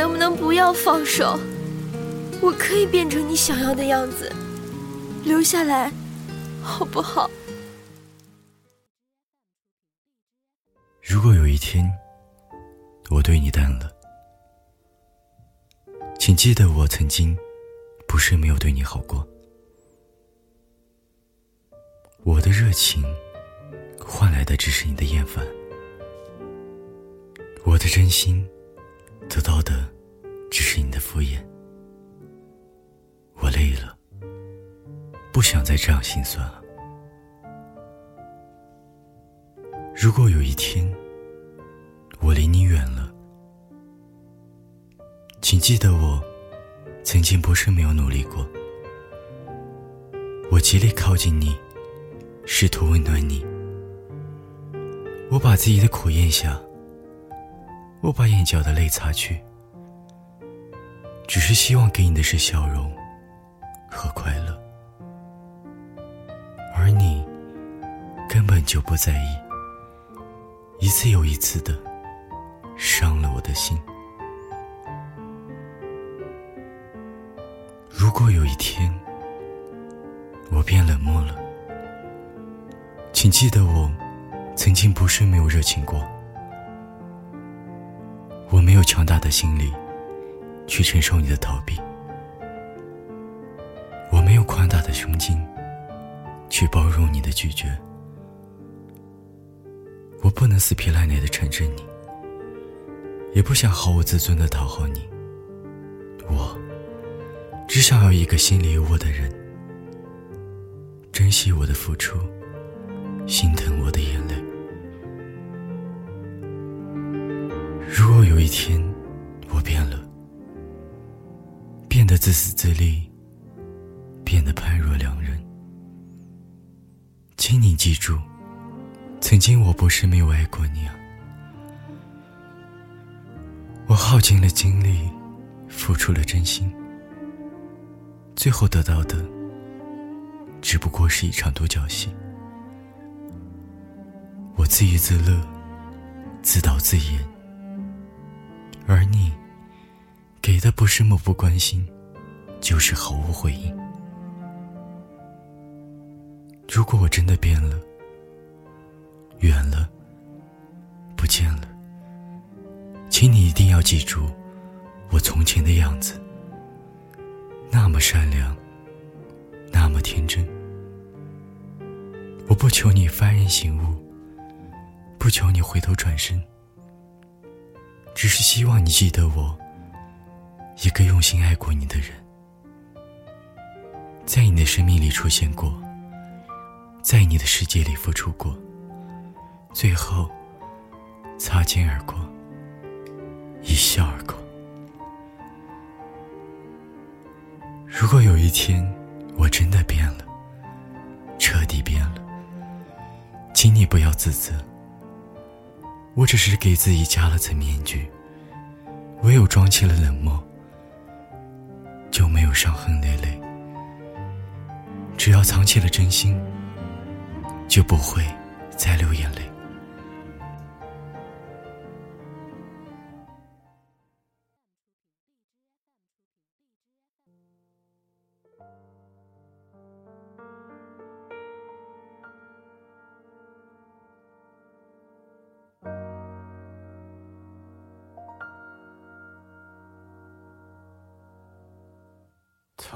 [0.00, 1.38] 能不能不要放手？
[2.40, 4.32] 我可以变成你想要的样子，
[5.24, 5.92] 留下来，
[6.62, 7.30] 好不好？
[11.02, 11.84] 如果有一天
[13.10, 13.92] 我对你淡了，
[16.18, 17.36] 请记得我曾经
[18.08, 19.28] 不是没有对你好过。
[22.24, 23.02] 我的热情
[24.02, 25.46] 换来的只是你的厌烦，
[27.64, 28.48] 我的真心
[29.28, 29.88] 得到的
[30.50, 31.38] 只是你的敷衍。
[33.34, 33.96] 我累了，
[35.32, 36.60] 不想再这样心酸了。
[39.94, 40.90] 如果有一天
[42.20, 43.12] 我离你远了，
[45.40, 46.22] 请记得我
[47.02, 48.46] 曾经不是没有努力过，
[50.50, 51.56] 我极力靠近你，
[52.44, 53.44] 试图温暖你，
[55.30, 56.60] 我把自己的苦咽下，
[58.00, 59.40] 我把眼角的泪擦去，
[61.26, 62.90] 只是希望给你的是笑容。
[63.92, 64.56] 和快乐，
[66.76, 67.26] 而你
[68.28, 69.36] 根本就不在意，
[70.78, 71.76] 一次又一次的
[72.76, 73.76] 伤了我的心。
[77.90, 78.94] 如果有一天
[80.52, 81.36] 我变冷漠了，
[83.12, 83.90] 请记得我
[84.54, 86.00] 曾经不是没有热情过，
[88.70, 89.72] 没有强大的心理
[90.68, 91.76] 去承受你的逃避。
[94.12, 95.36] 我没有宽大的胸襟，
[96.48, 97.66] 去包容你的拒绝。
[100.22, 101.84] 我不能死皮赖脸的缠着你，
[103.34, 105.00] 也不想毫无自尊的讨好你。
[106.28, 106.56] 我
[107.66, 109.28] 只想要一个心里有我的人，
[111.10, 112.20] 珍惜我的付出，
[113.26, 113.59] 心疼
[118.50, 118.82] 天
[119.48, 119.98] 我变了，
[121.88, 123.08] 变得自私自利。
[124.22, 125.36] 变得判若两人，
[127.36, 128.16] 请你记住，
[129.20, 130.94] 曾经我不是没有爱过你啊！
[133.88, 135.10] 我耗尽了精力，
[135.68, 136.72] 付出了真心，
[138.36, 139.16] 最后得到的
[140.60, 142.08] 只不过是一场独角戏。
[144.54, 145.44] 我自娱自乐，
[146.40, 147.20] 自导自演，
[148.90, 149.32] 而你
[150.42, 151.86] 给的不是漠不关心，
[152.60, 153.72] 就是毫无回应。
[156.68, 157.78] 如果我真的变了，
[159.38, 159.88] 远了，
[161.16, 161.68] 不见了，
[163.08, 164.28] 请你一定要记住
[165.10, 166.20] 我从前的样子，
[167.70, 168.56] 那么善良，
[169.70, 170.44] 那么天真。
[172.48, 173.94] 我不求你幡然醒悟，
[175.16, 176.42] 不求你回头转身，
[178.14, 179.56] 只是希望你记得我，
[180.82, 182.08] 一个用心爱过你的人，
[184.24, 185.72] 在你的生命里出现过。
[187.02, 188.54] 在你的世界里付出过，
[189.72, 190.30] 最后
[191.38, 192.14] 擦肩而过，
[193.62, 194.36] 一笑而过。
[197.86, 198.86] 如果有一天
[199.38, 200.24] 我真的变了，
[201.38, 202.16] 彻底变了，
[203.54, 204.52] 请你不要自责。
[206.14, 208.10] 我只是给自己加了层面具，
[209.22, 210.42] 唯有装起了冷漠，
[212.10, 213.40] 就没有伤痕累累。
[215.16, 216.38] 只要藏起了真心。
[217.70, 218.24] 就不会
[218.76, 219.39] 再流眼泪。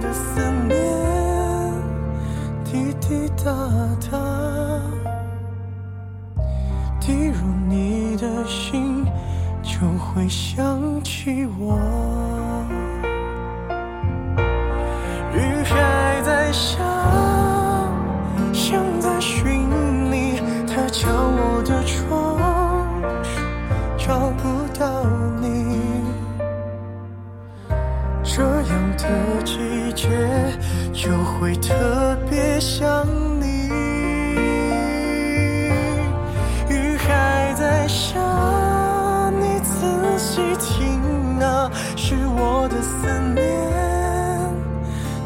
[0.00, 0.76] 的思念，
[2.64, 3.52] 滴滴答
[4.10, 4.18] 答，
[7.00, 7.34] 滴入
[7.68, 9.04] 你的心，
[9.62, 12.37] 就会想起我。
[40.38, 43.42] 仔细听啊，是我的思念。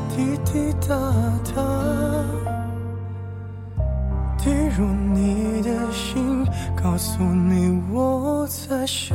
[0.08, 0.94] 滴滴答
[1.54, 1.62] 答，
[4.38, 6.46] 滴入你的心，
[6.82, 9.14] 告诉你我在想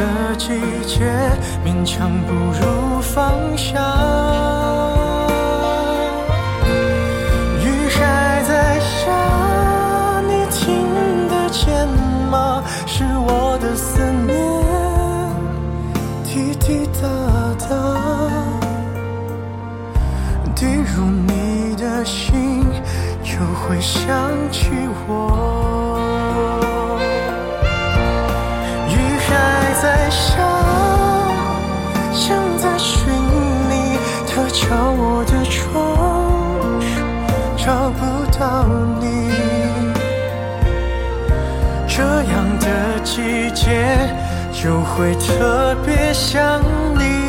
[0.00, 0.48] 的季
[0.86, 1.04] 节，
[1.62, 4.79] 勉强不如放下。
[34.60, 36.78] 敲我的窗，
[37.56, 38.66] 找不到
[39.00, 39.32] 你。
[41.88, 43.96] 这样的季节
[44.52, 46.60] 就会特别想
[46.94, 47.19] 你。